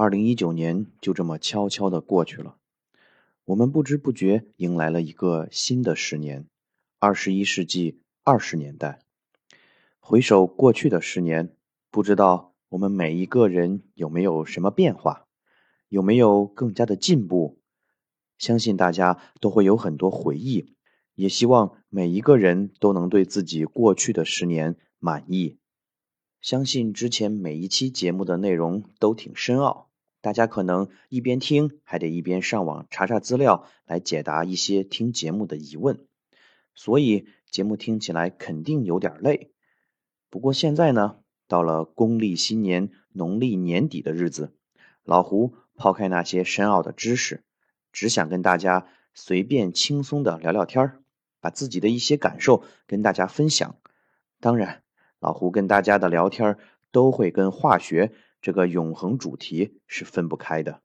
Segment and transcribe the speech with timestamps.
[0.00, 2.56] 二零一九年就这么悄悄的过去了，
[3.44, 6.46] 我们不知不觉迎来了一个新的十年，
[6.98, 9.00] 二十一世纪二十年代。
[9.98, 11.54] 回首过去的十年，
[11.90, 15.26] 不知道我们每一个人有没有什么变化，
[15.90, 17.60] 有没有更加的进步？
[18.38, 20.74] 相信大家都会有很多回忆，
[21.14, 25.58] 也希望每一个人都能对自己过去的十年满意。
[26.40, 29.89] 相信之前每一期节目的内容都挺深奥。
[30.20, 36.06] 大家可能一边听，还得一边上网查查资料，来解答一些听节目的疑问，
[36.74, 39.52] 所以节目听起来肯定有点累。
[40.28, 41.16] 不过现在呢，
[41.48, 44.52] 到了公历新年农历年底的日子，
[45.04, 47.42] 老胡抛开那些深奥的知识，
[47.90, 51.00] 只想跟大家随便轻松的聊聊天儿，
[51.40, 53.76] 把自己的一些感受跟大家分享。
[54.38, 54.82] 当然，
[55.18, 56.58] 老胡跟大家的聊天
[56.92, 58.12] 都会跟化学。
[58.42, 60.80] 这个永恒主题是分不开的。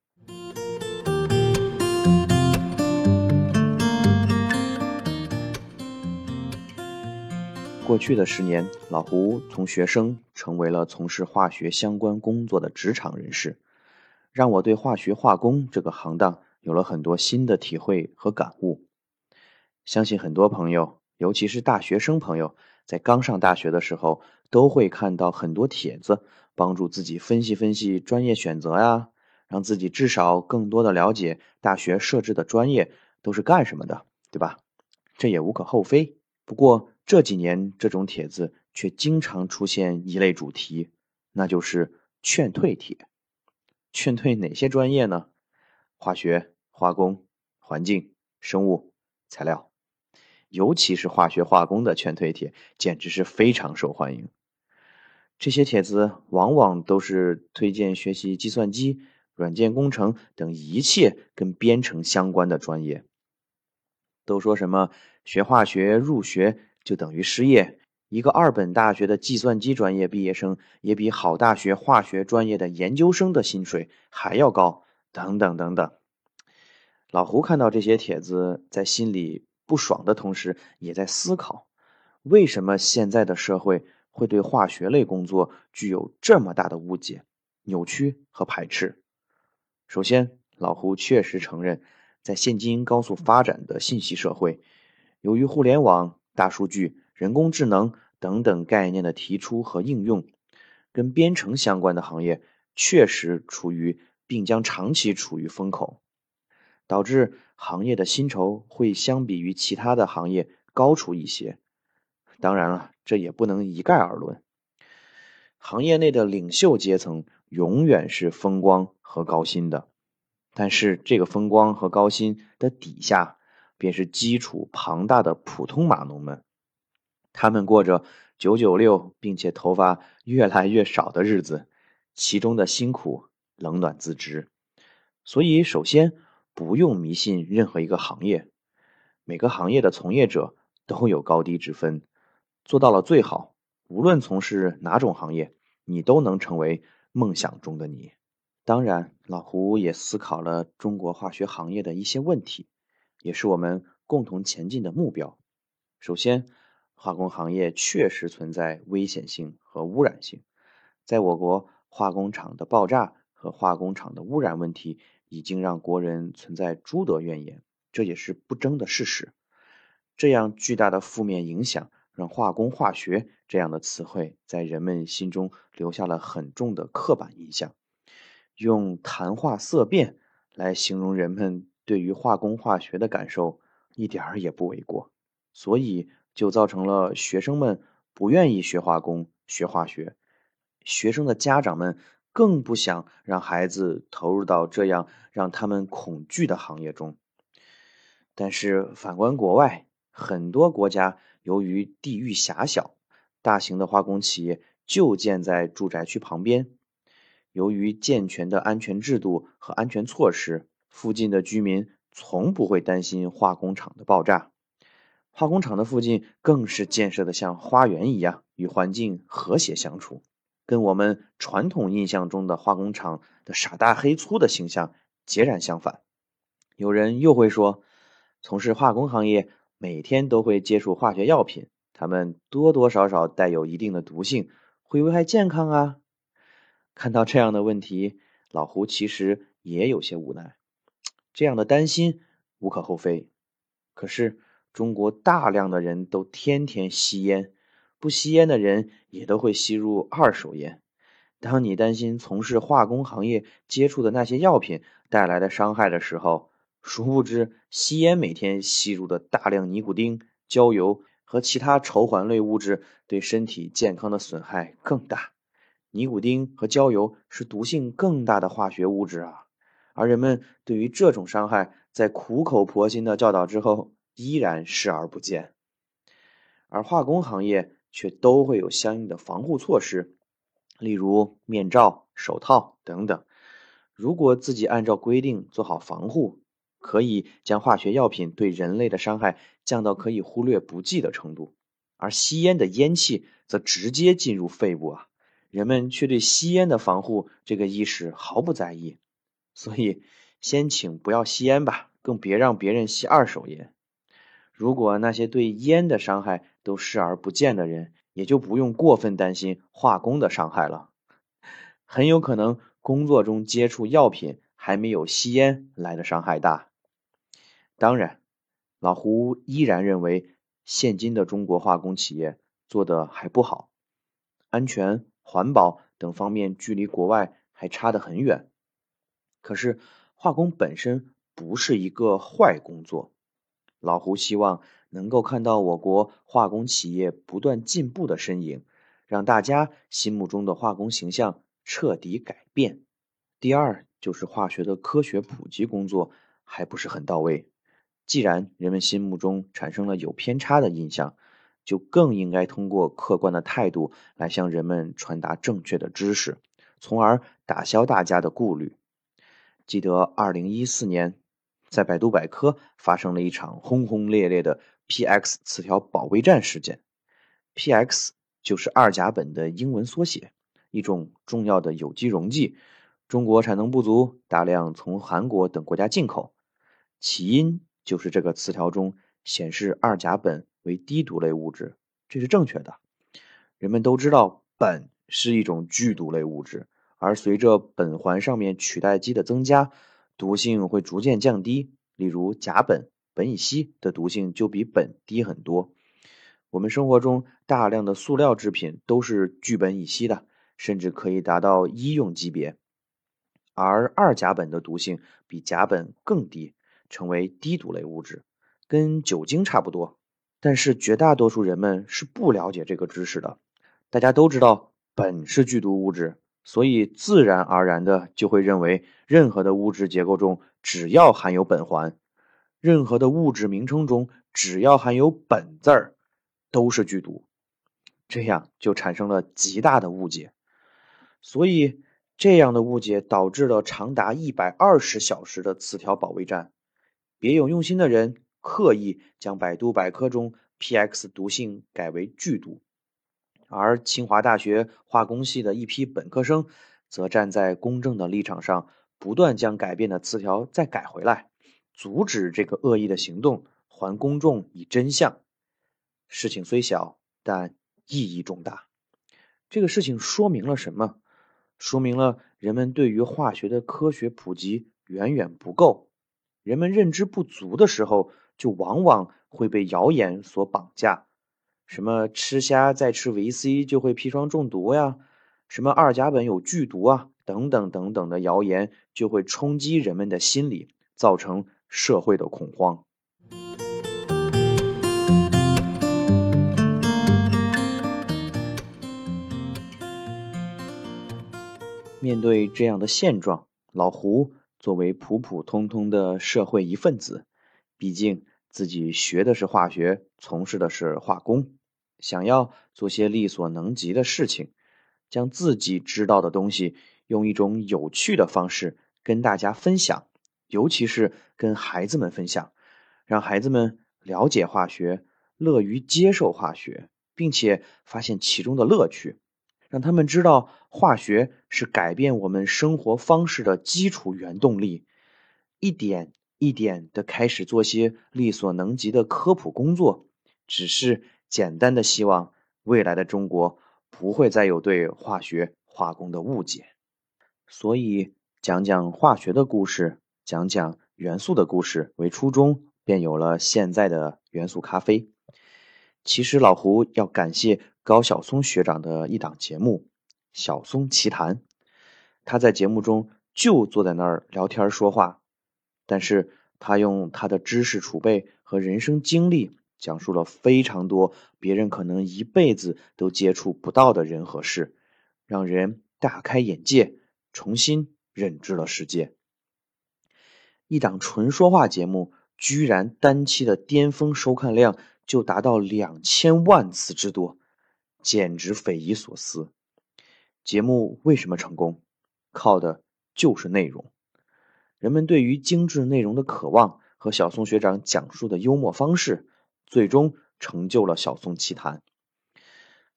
[7.87, 13.57] 过去的十年，老胡从学生成为了从事化学相关工作的职场人士，
[14.33, 18.81] 让我对化学化工这个行当有了很多新的体会和感悟。
[19.85, 26.23] 相信很多朋友，尤其是大学生朋友，在刚上大学的时候，都会看到很多帖子。
[26.55, 29.09] 帮助自己分析分析专业选择呀，
[29.47, 34.57] 让自己至少更多的了解大学设置的专业都是干什么的，对吧？
[35.17, 36.17] 这也无可厚非。
[36.45, 40.91] 不过这几年这种帖子却经常出现一类主题，
[41.31, 42.97] 那就是劝退帖。
[43.94, 45.27] 劝退哪些专业呢？
[45.97, 47.25] 化学、化工、
[47.59, 48.91] 环境、生物、
[49.29, 49.71] 材料，
[50.49, 54.29] 尤其是化学化工的劝退帖，简直是非常受欢迎。
[55.38, 59.01] 这些帖子往往都是推荐学习计算机、
[59.34, 63.03] 软件工程等一切跟编程相关的专业。
[64.25, 64.90] 都说什么
[65.24, 67.79] 学化学入学就等于失业，
[68.09, 75.91] 一个二本大学的计算机专业毕业生也比好大学化学专业的研究生的薪水还要高，等等等等。
[77.12, 81.68] 老胡看到这些帖子，在心里不爽的同时，也在思考：
[82.24, 83.85] 为什么现在的社会？
[84.15, 87.23] 会对化学类工作具有这么大的误解、
[87.63, 89.03] 扭曲和排斥。
[89.87, 91.81] 首先，老胡确实承认，
[92.21, 94.61] 在现今高速发展的信息社会，
[95.19, 100.25] 由于互联网、大数据、人工智能等等概念的提出和应用，
[100.93, 102.41] 跟编程相关的行业
[102.73, 105.99] 确实处于并将长期处于风口，
[106.87, 111.59] 导致行业的薪酬会相比于其他的行业高出一些。
[112.45, 114.44] 当然了，这也不能一概而论。
[115.57, 119.88] 行业内的领袖阶层永远是风光和高薪的，
[120.53, 123.39] 但是这个风光和高薪的底下，
[123.79, 126.44] 便是基础庞大的普通码农们。
[127.33, 128.03] 他们过着
[128.38, 131.67] 九九六，并且头发越来越少的日子，
[132.13, 133.25] 其中的辛苦
[133.56, 134.50] 冷暖自知。
[135.23, 136.13] 所以，首先
[136.53, 138.47] 不用迷信任何一个行业，
[139.23, 140.53] 每个行业的从业者
[140.85, 142.03] 都有高低之分。
[142.65, 143.53] 做到了最好，
[143.87, 145.53] 无论从事哪种行业，
[145.83, 146.81] 你都能成为
[147.11, 148.13] 梦想中的你。
[148.63, 152.67] 当然，老胡也思考了中国化学行业的一些问题，
[153.21, 155.37] 也是我们共同前进的目标。
[155.99, 156.47] 首先，
[156.95, 160.41] 化工行业确实存在危险性和污染性，
[161.03, 164.97] 在我国，化工厂的爆炸和化工厂的污染问题
[165.29, 167.61] 已经让国人存在诸多怨言，
[167.91, 169.33] 这也是不争的事实。
[170.18, 171.91] 这样巨大的负面影响。
[172.15, 177.75] 让化工、化学这样的词汇在人们心中留下了很重的刻板印象，
[178.56, 180.17] 用谈话色变
[180.53, 183.59] 来形容人们对于化工、化学的感受，
[183.95, 185.12] 一点儿也不为过。
[185.51, 187.81] 所以就造成了学生们
[188.13, 190.15] 不愿意学化工、学化学，
[190.85, 191.97] 学生的家长们
[192.31, 197.18] 更不想让孩子投入到这样让他们恐惧的行业中。
[198.33, 201.18] 但是反观国外，很多国家。
[201.45, 202.95] 由于地域狭小，
[203.44, 206.71] 大型的化工企业就建在住宅区旁边。
[207.51, 214.50] 由于健全的安全制度和安全措施，附近的居民从不会担心化工厂的爆炸。
[215.30, 220.24] 化工厂的附近更是建设的像花园一样，与环境和谐相处，
[220.65, 224.95] 跟我们传统印象中的化工厂的傻大黑粗的形象
[225.27, 226.01] 截然相反。
[226.75, 227.83] 有人又会说，
[228.42, 234.50] 从事化工行业每天都会接触化学药品，它们多多少少带有一定的毒性，
[234.81, 235.98] 会危害健康啊。
[236.94, 238.19] 看到这样的问题，
[238.51, 240.56] 老胡其实也有些无奈。
[241.33, 242.22] 这样的担心
[242.60, 243.27] 无可厚非，
[243.94, 244.39] 可是
[244.72, 247.51] 中国大量的人都天天吸烟，
[248.00, 250.81] 不吸烟的人也都会吸入二手烟。
[251.42, 256.50] 当你担心从事化工行业接触的那些药品带来的伤害的时候，
[256.87, 265.31] 殊不知，吸烟每天吸入的大量尼古丁、焦油和其他稠环类物质，对身体健康的损害更大。
[265.89, 269.45] 尼古丁和焦油是毒性更大的化学物质啊！
[269.95, 275.53] 而人们对于这种伤害，在苦口婆心的教导之后，依然视而不见。
[276.69, 280.15] 而化工行业却都会有相应的防护措施，
[280.77, 283.23] 例如面罩、手套等等。
[283.95, 286.41] 如果自己按照规定做好防护，
[286.85, 291.55] 可以将化学药品对人类的伤害降到可以忽略不计的程度，
[291.97, 295.07] 而吸烟的烟气则直接进入肺部啊！
[295.49, 298.99] 人们却对吸烟的防护这个意识毫不在意，
[299.55, 300.03] 所以
[300.41, 303.73] 先请不要吸烟吧，更别让别人吸二手烟。
[304.53, 310.91] 如果那些对烟的伤害都视而不见的人，也就不用过分担心化工的伤害了。
[311.83, 316.67] 很有可能工作中接触药品还没有吸烟来的伤害大。
[317.77, 318.22] 当然，
[318.80, 320.30] 老胡依然认为，
[320.63, 322.39] 现今的中国化工企业
[322.69, 323.69] 做的还不好，
[324.50, 328.50] 安全、环保等方面距离国外还差得很远。
[329.42, 329.77] 可是，
[330.13, 333.12] 化工本身不是一个坏工作，
[333.81, 338.63] 老胡希望能够看到我国化工企业不断进步的身影，
[339.06, 342.83] 让大家心目中的化工形象彻底改变。
[343.42, 346.12] 第二，就是化学的科学普及工作
[346.45, 347.50] 还不是很到位。
[348.06, 351.16] 既然人们心目中产生了有偏差的印象，
[351.63, 356.38] 就更应该通过客观的态度来向人们传达正确的知识，
[356.80, 358.75] 从而打消大家的顾虑。
[359.66, 361.16] 记得二零一四年，
[361.69, 366.81] 在百度百科发生了一场轰轰烈烈的 PX 词条保卫战事件。
[367.56, 368.10] PX
[368.44, 370.31] 就是二甲苯的英文缩写，
[370.69, 372.57] 一种重要的有机溶剂，
[373.07, 376.36] 中国产能不足，大量从韩国等国家进口，
[377.00, 377.62] 起因。
[377.85, 381.75] 就是这个词条中显示二甲苯为低毒类物质，
[382.09, 382.75] 这是正确的。
[383.57, 386.67] 人们都知道苯是一种剧毒类物质，
[386.97, 389.71] 而随着苯环上面取代基的增加，
[390.17, 391.71] 毒性会逐渐降低。
[391.95, 395.71] 例如甲苯、苯乙烯的毒性就比苯低很多。
[396.49, 400.25] 我们生活中大量的塑料制品都是聚苯乙烯的，
[400.57, 402.57] 甚至可以达到医用级别。
[403.53, 406.53] 而二甲苯的毒性比甲苯更低。
[406.89, 408.23] 成为低毒类物质，
[408.67, 409.97] 跟酒精差不多，
[410.39, 413.37] 但是绝大多数人们是不了解这个知识的。
[413.89, 421.97] 大家都知道苯是剧毒物质，所以自然而然的就会认为任何的物质结构中只要含有苯环，
[422.59, 425.95] 任何的物质名称中只要含有“苯”字儿，
[426.51, 427.25] 都是剧毒。
[428.07, 430.31] 这样就产生了极大的误解，
[431.21, 431.83] 所以
[432.18, 436.51] 这样的误解导致了长达一百二十小时的词条保卫战。
[437.25, 442.61] 别有用心的人刻意将百度百科中 PX 毒性改为剧毒，
[443.47, 446.45] 而清华大学化工系的一批本科生
[446.87, 451.31] 则站在公正的立场上，不断将改变的词条再改回来，
[451.73, 455.19] 阻止这个恶意的行动，还公众以真相。
[456.07, 457.55] 事情虽小，但
[457.87, 458.67] 意义重大。
[459.49, 460.99] 这个事情说明了什么？
[461.57, 465.89] 说明了人们对于化学的科学普及远远不够。
[466.45, 471.07] 人们认知不足的时候，就往往会被谣言所绑架，
[471.66, 474.97] 什么吃虾再吃维 C 就会砒霜中毒呀，
[475.47, 482.83] 什么二甲苯有剧毒啊，等等等等的谣言就会冲击人们的心理，造成社会的恐慌。
[491.99, 494.31] 面对这样的现状，老胡。
[494.66, 497.28] 作为普普通通的社会一份子，
[497.78, 501.54] 毕竟自己学的是化学，从事的是化工，
[502.00, 504.54] 想要做些力所能及的事情，
[505.07, 510.07] 将自己知道的东西用一种有趣的方式跟大家分享，
[510.48, 512.52] 尤其是跟孩子们分享，
[513.06, 515.06] 让孩子们了解化学，
[515.38, 519.19] 乐于接受化学，并且发现其中的乐趣，
[519.69, 524.86] 让他们知道化学是改变我们生活方式的基础原动力，
[525.60, 530.06] 一点一点的开始做些力所能及的科普工作，
[530.48, 536.65] 只是简单的希望未来的中国不会再有对化学化工的误解，
[537.48, 540.00] 所以讲讲化学的故事。
[540.26, 545.12] 讲讲元素的故事为初衷，便有了现在的元素咖啡。
[546.06, 549.88] 其实老胡要感谢高晓松学长的一档节目
[550.34, 551.36] 《晓松奇谈》，
[552.26, 555.19] 他在节目中就坐在那儿聊天说话，
[555.88, 564.76] 但是他用他的知识储备和人生经历，讲述了非常多别人可能一辈子都接触不到的人和事，
[565.26, 566.93] 让人大开眼界，
[567.34, 569.15] 重新认知了世界。
[570.67, 577.38] 一档纯说话节目，居然单期的巅峰收看量就达到两千万次之多，
[578.02, 579.50] 简直匪夷所思。
[580.43, 581.82] 节目为什么成功？
[582.32, 582.82] 靠的
[583.13, 583.91] 就是内容。
[584.80, 589.28] 人们对于精致内容的渴望和小宋学长讲述的幽默方式，
[589.65, 591.82] 最终成就了小宋奇谈。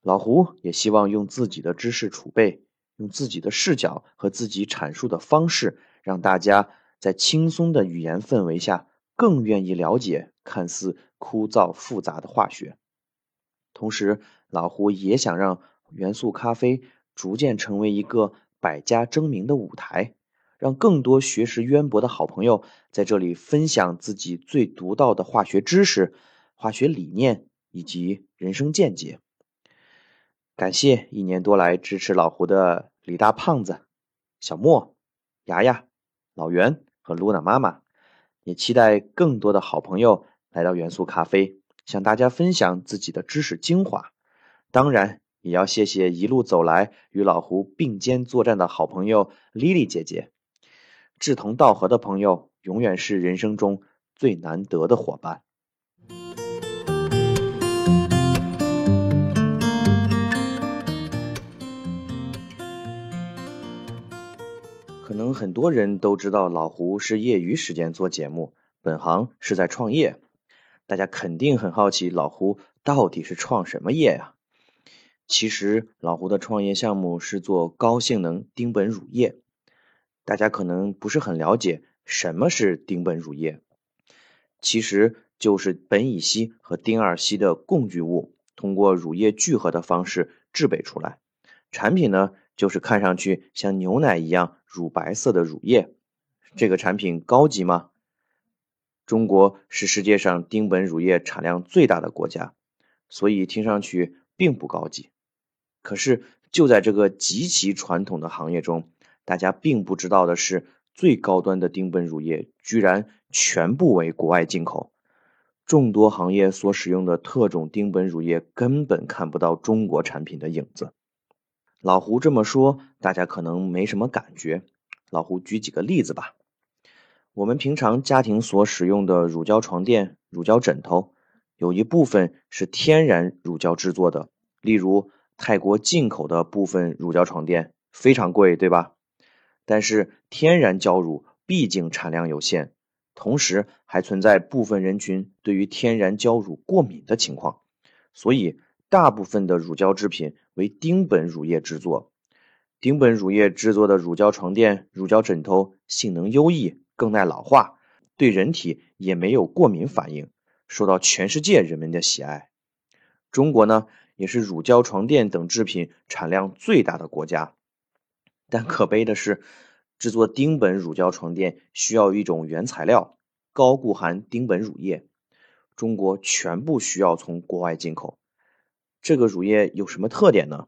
[0.03, 2.63] 老胡也希望用自己的知识储备，
[2.97, 6.71] 用自己的视角和自己阐述的方式，让大家。
[7.01, 12.79] 在轻松的语言氛围下，更愿意了解看似枯燥复杂的化学。
[13.75, 15.61] 同时，老胡也想让
[15.91, 16.83] 元素咖啡
[17.15, 20.15] 逐渐成为一个百家争鸣的舞台，
[20.57, 26.15] 让更多学识渊博的好朋友在这里分享自己最独到的化学知识、
[26.55, 29.21] 化学理念以及人生见解。
[30.57, 33.83] 感谢一年多来支持老胡的李大胖子、
[34.41, 34.95] 小莫、
[35.45, 35.85] 牙牙、
[36.35, 36.83] 老袁。
[37.01, 37.81] 和露娜妈妈，
[38.45, 44.13] 也期待更多的好朋友来到元素咖啡，向大家分享自己的知识精华。
[44.71, 50.31] 当然，也要谢谢一路走来与老胡并肩作战的好朋友莉莉姐姐。
[51.19, 53.83] 志同道合的朋友，永远是人生中
[54.15, 55.43] 最难得的伙伴。
[65.03, 68.53] 可能很多人都知道老胡是业余时间做节目，
[68.83, 70.21] 本行是在创业。
[70.89, 74.35] 大家肯定很好奇老胡到底是创什么业呀？
[75.27, 79.37] 其实老胡的创业项目是做高性能丁苯乳液。
[80.25, 83.61] 大家可能不是很了解什么是丁苯乳液，
[84.63, 91.19] 其实就是苯乙烯和丁二烯的共聚物，通过乳液聚合的方式制备出来。
[91.71, 92.33] 产品呢？
[92.57, 95.95] 就是看上去像牛奶一样乳白色的乳液，
[96.57, 97.91] 这个产品高级吗？
[99.09, 102.53] 中国是世界上丁苯乳液产量最大的国家，
[103.09, 105.09] 所以听上去并不高级。
[105.83, 108.91] 可是就在这个极其传统的行业中，
[109.25, 114.93] 大家并不知道的是，最高端的丁苯乳液居然全部为国外进口，
[115.65, 120.93] 众多行业所使用的特种丁苯乳液根本看不到中国产品的影子。
[121.81, 124.65] 老胡这么说，大家可能没什么感觉。
[125.09, 126.35] 老胡举几个例子吧。
[127.39, 131.15] 我们平常家庭所使用的乳胶床垫、乳胶枕头，
[131.57, 134.29] 有一部分是天然乳胶制作的。
[134.61, 138.95] 例如，泰国进口的部分乳胶床垫非常贵，对吧？
[139.67, 142.73] 但是天然胶乳毕竟产量有限，
[143.15, 147.61] 同时还存在部分人群对于天然胶乳过敏的情况，
[148.13, 148.59] 所以。
[148.91, 152.11] 大部分的乳胶制品为丁苯乳液制作，
[152.81, 157.79] 丁苯乳液制作的乳胶床垫、乳胶枕头性能优异，更耐老化，
[158.17, 160.29] 对人体也没有过敏反应，
[160.67, 162.51] 受到全世界人们的喜爱。
[163.31, 163.87] 中国呢，
[164.17, 167.55] 也是乳胶床垫等制品产量最大的国家，
[168.51, 169.41] 但可悲的是，
[169.97, 173.17] 制作丁苯乳胶床垫需要一种原材料——
[173.55, 175.07] 高固含丁苯乳液，
[175.77, 178.19] 中国全部需要从国外进口。
[179.01, 180.67] 这个乳液有什么特点呢？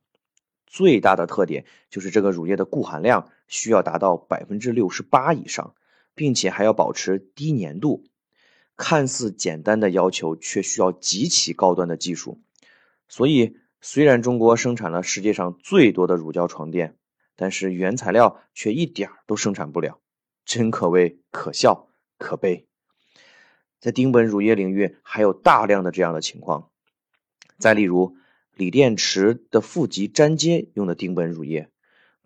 [0.68, 5.74] 最大的特点就是这个乳液的固含量需要达到百分之六十八以上，
[6.14, 8.04] 并且还要保持低粘度。
[8.76, 12.40] 看似简单的要求，却需要极其高端的技术。
[13.08, 16.96] 所以，虽然中国生产了世界上最多的乳胶床垫，
[17.36, 20.00] 但是原材料却一点儿都生产不了，
[20.46, 22.66] 真可谓可笑可悲。
[23.78, 26.70] 在丁苯乳液领域，还有大量的这样的情况。
[27.58, 28.16] 再例如，
[28.54, 31.68] 锂电池的负极粘接用的丁苯乳液，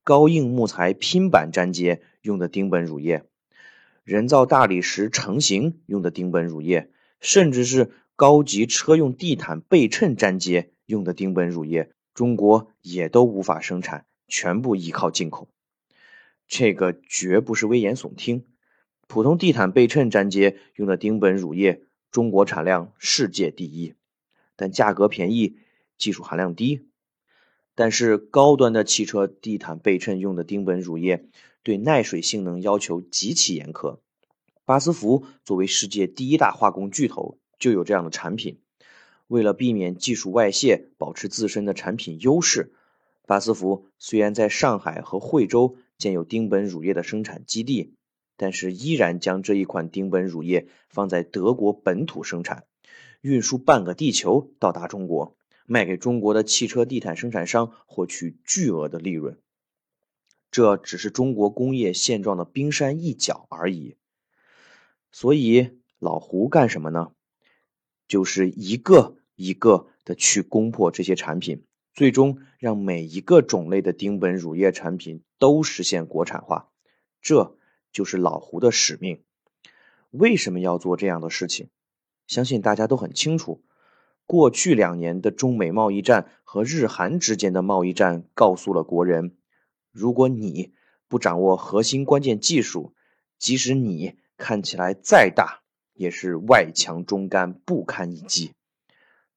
[0.04, 3.24] 高硬木材拼板粘接用的丁苯乳液，
[4.04, 15.48] 人造大理石成型用的丁苯乳液，甚至是高级车用地毯背衬粘接用的丁苯乳液，中国也都无法生产，全部依靠进口。
[16.46, 18.44] 这个绝不是危言耸听。
[19.06, 23.94] 普通地毯背衬粘接用的丁苯乳液，中国产量世界第一，
[24.54, 25.56] 但价格便宜，
[25.96, 26.88] 技术含量低。
[27.74, 31.26] 但是高端的汽车地毯背衬用的丁苯乳液，
[31.64, 33.98] 对耐水性能要求极其严苛。
[34.64, 38.60] 巴斯夫作为世界第一大化工巨头，就有这样的产品。
[39.26, 42.72] 为了避免技术外泄，保持自身的产品优势，
[43.26, 47.94] 巴斯夫虽然在上海和惠州建有丁苯乳液的生产基地，
[48.36, 52.64] 但是依然将这一款丁苯乳液放在德国本土生产，
[53.22, 55.36] 运输半个地球到达中国。
[55.66, 59.38] 卖给中国的汽车地毯生产商，获取巨额的利润。
[60.54, 63.96] 这只是中国工业现状的冰山一角而已。
[65.10, 67.10] 所以老胡干什么呢？
[68.06, 76.70] 就是一个一个的去攻破这些产品，最终让每一个种类的丁苯乳液产品都实现国产化。
[77.20, 77.56] 这
[77.90, 79.24] 就是老胡的使命。
[80.12, 81.66] 为什么要做这样的事情？
[82.28, 83.64] 相信大家都很清楚。
[84.24, 89.36] 过去两年的中美贸易战和日韩之间的贸易战告诉了国人：
[89.94, 90.72] 如果你
[91.06, 92.92] 不掌握核心关键技术，
[93.38, 95.60] 即使你看起来再大，
[95.92, 98.50] 也是外强中干，不堪一击。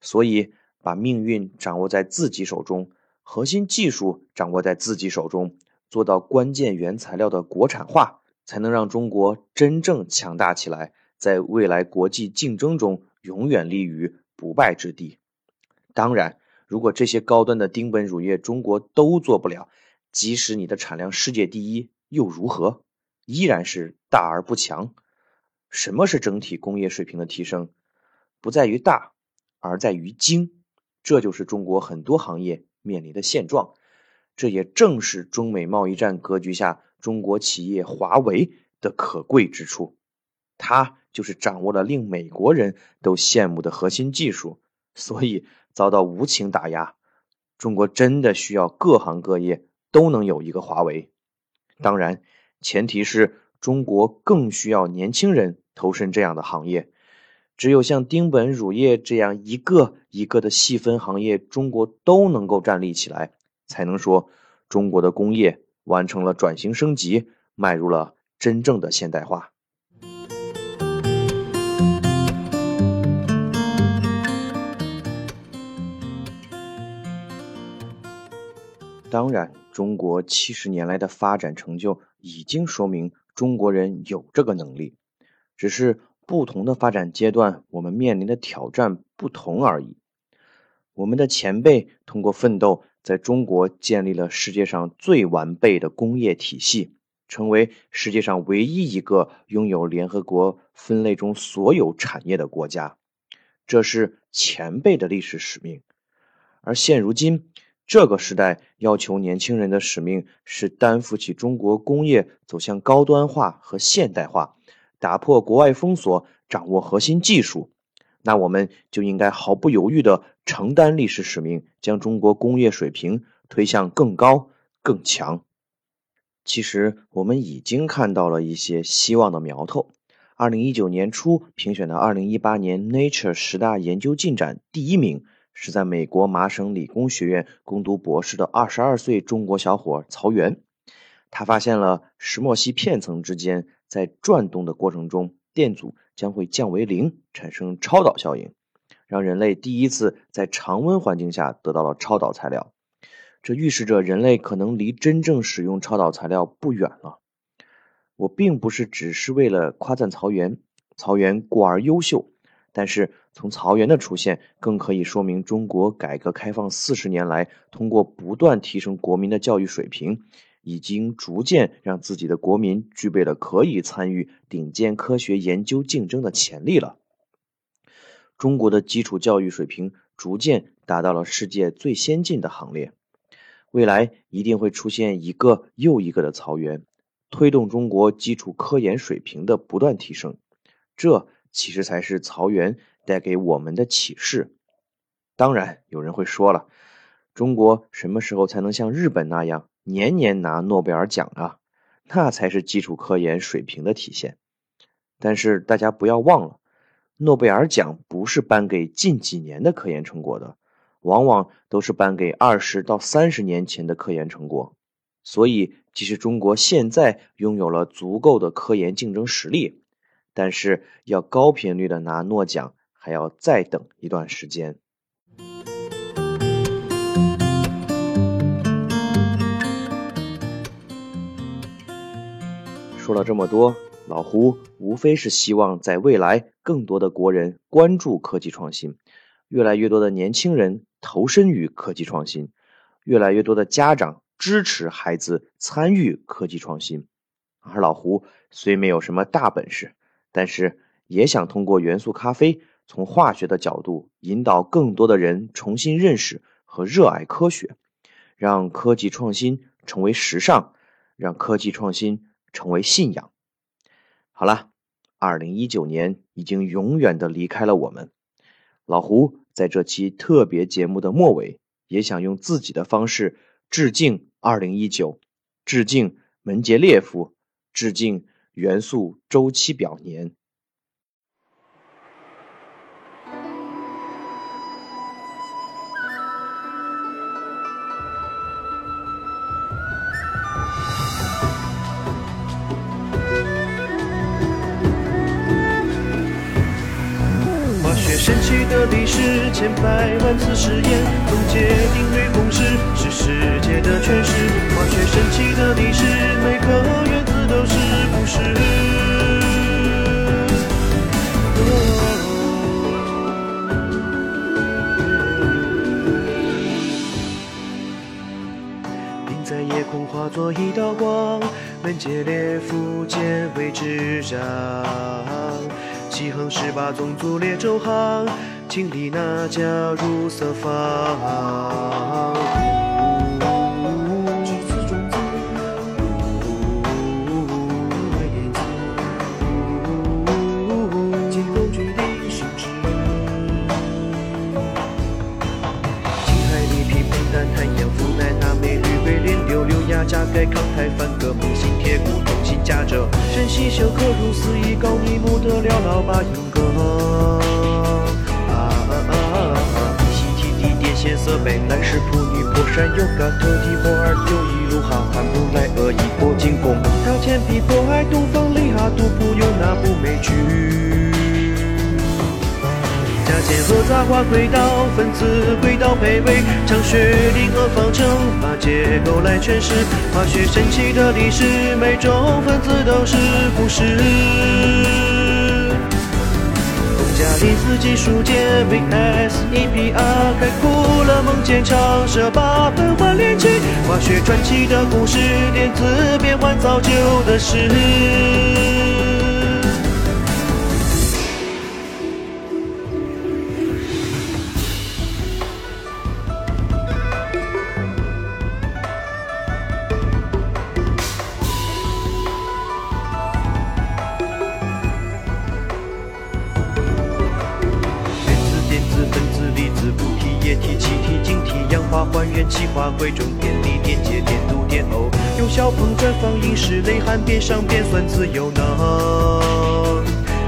[0.01, 2.89] 所以，把命运掌握在自己手中，
[3.21, 5.55] 核心技术掌握在自己手中，
[5.91, 14.17] 做到关键原材料的国产化，才能让中国真正强大起来，在未来国际竞争中永远立于。
[14.39, 15.17] 不败之地。
[15.95, 16.37] 当然，
[16.67, 19.67] 如果这些高端的丁苯乳液中国都做不了，
[20.11, 22.83] 即使你的产量世界第一又如何？
[23.25, 24.93] 依然是大而不强。
[25.69, 27.69] 什么是整体工业水平的提升？
[28.41, 29.13] 不在于大，
[29.59, 30.63] 而在于精。
[31.03, 33.73] 这就是中国很多行业面临的现状。
[34.35, 38.51] 这也正是中美贸易战格局下中国企业华为
[38.81, 39.97] 的可贵之处。
[40.57, 40.97] 它。
[41.13, 44.61] 就是掌握了令美国人都羡慕的核心技术，
[44.93, 46.93] 所以遭到无情打压。
[47.57, 51.09] 中国真的需要各行各业都能有一个华为，
[51.81, 52.21] 当然，
[52.61, 56.89] 前提是中国更需要年轻人投身这样的行业。
[57.55, 63.31] 只有像丁苯乳业这样一个一个的细分行业，中国都能够站立起来，
[63.65, 64.29] 才能说
[64.69, 69.53] 中国的工业完成了转型升级，迈入了真正的现代化。
[79.09, 84.95] 当然，中国七十年来的发展成就已经说明中国人有这个能力，
[85.55, 89.95] 只是不同的发展阶段，我们面临的挑战不同而已。
[90.93, 96.93] 我们的前辈通过奋斗，在中国建立了世界上最完备的工业体系，
[97.29, 102.97] 成为世界上唯一一个拥有联合国分类中所有产业的国家，
[103.65, 105.81] 这是前辈的历史使命。
[106.59, 107.49] 而现如今，
[107.87, 114.57] 这个时代要求年轻人的使命是担负起中国工业走向高端化和现代化，
[114.99, 117.71] 打破国外封锁，掌握核心技术。
[118.23, 124.49] 那我们就应该毫不犹豫地承担历史使命，将中国工业水平推向更高
[124.81, 125.45] 更强。
[126.43, 129.91] 其实我们已经看到了一些希望的苗头。
[130.35, 135.23] 二零一九年初评选的二零一八年 Nature 十大研究进展第一名。
[135.59, 140.61] 是在美国麻省理工学院攻读博士的二十二岁中国小伙曹原，
[141.31, 148.53] 他发现了石墨烯片层之间在转动的过程中，电阻将会降为零，产生超导效应，
[149.07, 152.71] 让人类第一次在常温环境下得到了超导材料。
[153.41, 157.17] 这预示着人类可能离真正使用超导材料不远了。
[158.15, 160.59] 我并不是只是为了夸赞曹原，
[160.95, 162.29] 曹原过而优秀。
[162.77, 170.21] 但是，从曹原的出现，更可以说明中国改革开放四十年来，通过不断提升国民的教育水平，
[170.61, 176.97] 已经逐渐让自己的国民具备了可以参与顶尖科学研究竞争的潜力了。
[178.37, 182.91] 中国的基础教育水平逐渐达到了世界最先进的行列，
[183.71, 186.83] 未来一定会出现一个又一个的曹原，
[187.31, 190.37] 推动中国基础科研水平的不断提升。
[190.95, 191.27] 这。
[191.51, 194.53] 其实才是曹原带给我们的启示。
[195.35, 196.67] 当然，有人会说了，
[197.33, 201.59] 中国什么时候才能像日本那样年年拿诺贝尔奖啊？
[202.09, 204.37] 那才是基础科研水平的体现。
[205.19, 206.59] 但是大家不要忘了，
[207.17, 210.57] 诺贝尔奖不是颁给近几年的科研成果的，
[211.01, 214.75] 往往都是颁给二十到三十年前的科研成果。
[215.23, 219.83] 所以，即使中国现在拥有了足够的科研竞争实力，
[220.37, 224.77] 但是要高频率的拿诺奖，还要再等一段时间。
[232.99, 233.75] 说了这么多，
[234.07, 238.95] 老胡无非是希望在未来，更多的国人关注科技创新，
[239.47, 242.51] 越来越多的年轻人投身于科技创新，
[243.03, 247.07] 越来越多的家长支持孩子参与科技创新。
[247.59, 249.95] 而老胡虽没有什么大本事，
[250.37, 257.75] 但是也想通过元素咖啡，从化学的角度引导更多的人重新认识和热爱科学，
[258.35, 260.75] 让科技创新成为时尚，
[261.15, 262.27] 让科技创新。
[262.53, 263.29] 成为信仰。
[264.31, 264.71] 好了，
[265.19, 268.09] 二零一九年已经永远的离开了我们。
[268.85, 273.37] 老胡在这期特别节目的末尾，也想用自己的方式
[273.69, 275.19] 致敬二零一九，
[275.65, 277.35] 致敬门捷列夫，
[277.73, 278.25] 致敬
[278.57, 280.31] 元素周期表年。
[298.19, 302.63] 神奇的历史，千百万次实验，总结定律公式，
[302.95, 304.31] 是世界的诠释。
[304.75, 306.03] 化学神奇的历史，
[306.43, 306.65] 每颗
[307.11, 307.86] 原子都是。
[308.27, 308.39] 是。
[319.25, 321.39] 并在夜空化作一道光，
[321.81, 324.37] 门前列夫见为执掌。
[326.09, 328.25] 七横十八纵足列周行，
[328.67, 329.61] 经历那家
[330.01, 332.36] 入色方。
[350.37, 353.07] 氩钾钙抗钛钒铬锰锌铁钴铜锌钾锗。
[353.33, 356.61] 珍稀休克如斯一高密木的寥寥八音歌。
[358.47, 359.97] 啊啊啊啊！
[360.11, 365.46] 西提地电线色北南石普女破山有嘎特地波尔丢一路哈汉布
[373.47, 375.25] 加减和杂化轨道分子
[375.61, 378.05] 轨道配位，常学定额方程
[378.41, 379.73] 把结构来诠释。
[380.13, 383.15] 化学神奇的历史，每种分子都是
[383.55, 383.83] 故事。
[386.97, 388.33] 欧加粒子技术界
[388.69, 389.93] VSEPR
[390.39, 393.47] 概括了梦见长射八分环链器，
[393.87, 395.17] 化学传奇的故事，
[395.53, 395.83] 电子
[396.21, 396.89] 变换造就
[397.25, 397.69] 的事。
[422.49, 428.63] 气化贵重，点滴点解点都点偶，用小鹏专访影视内涵，边上边算自由能。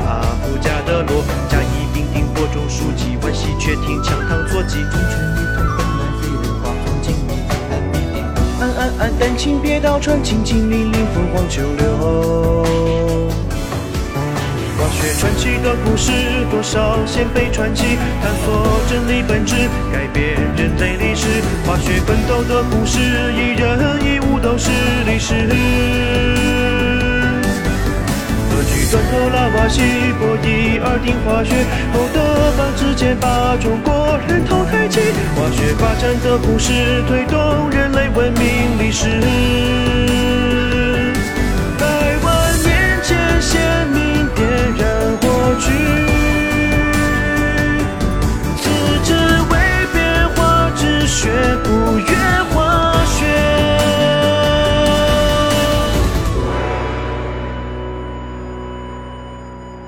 [0.06, 4.82] 阿布加德罗甲乙丙丁播种书籍，万喜鹊听强唐坐骑。
[4.84, 8.18] 中泉一通奔南飞人花风景，你安安逸逸，
[8.60, 11.86] 安安安，丹青别倒穿，青青林林凤凰九流。
[14.92, 16.12] 学传奇的故事，
[16.52, 19.56] 多少先辈传奇，探索真理本质，
[19.94, 20.99] 改变人类。
[22.10, 22.98] 奋斗的故事，
[23.34, 24.72] 一人一物都是
[25.06, 25.36] 历史。
[28.50, 29.80] 科举断头拉瓦锡，
[30.18, 31.54] 博一二定化学，
[31.94, 32.18] 后德
[32.58, 35.00] 邦之间把中国人头抬起。
[35.36, 36.74] 化学发展的故事，
[37.08, 39.06] 推动人类文明历史。
[41.78, 41.86] 百
[42.24, 42.28] 万
[42.64, 44.42] 年前，先民点
[44.80, 46.09] 燃火炬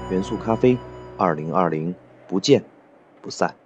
[0.09, 0.77] 元素咖啡，
[1.17, 1.95] 二零二零，
[2.27, 2.61] 不见
[3.21, 3.60] 不散。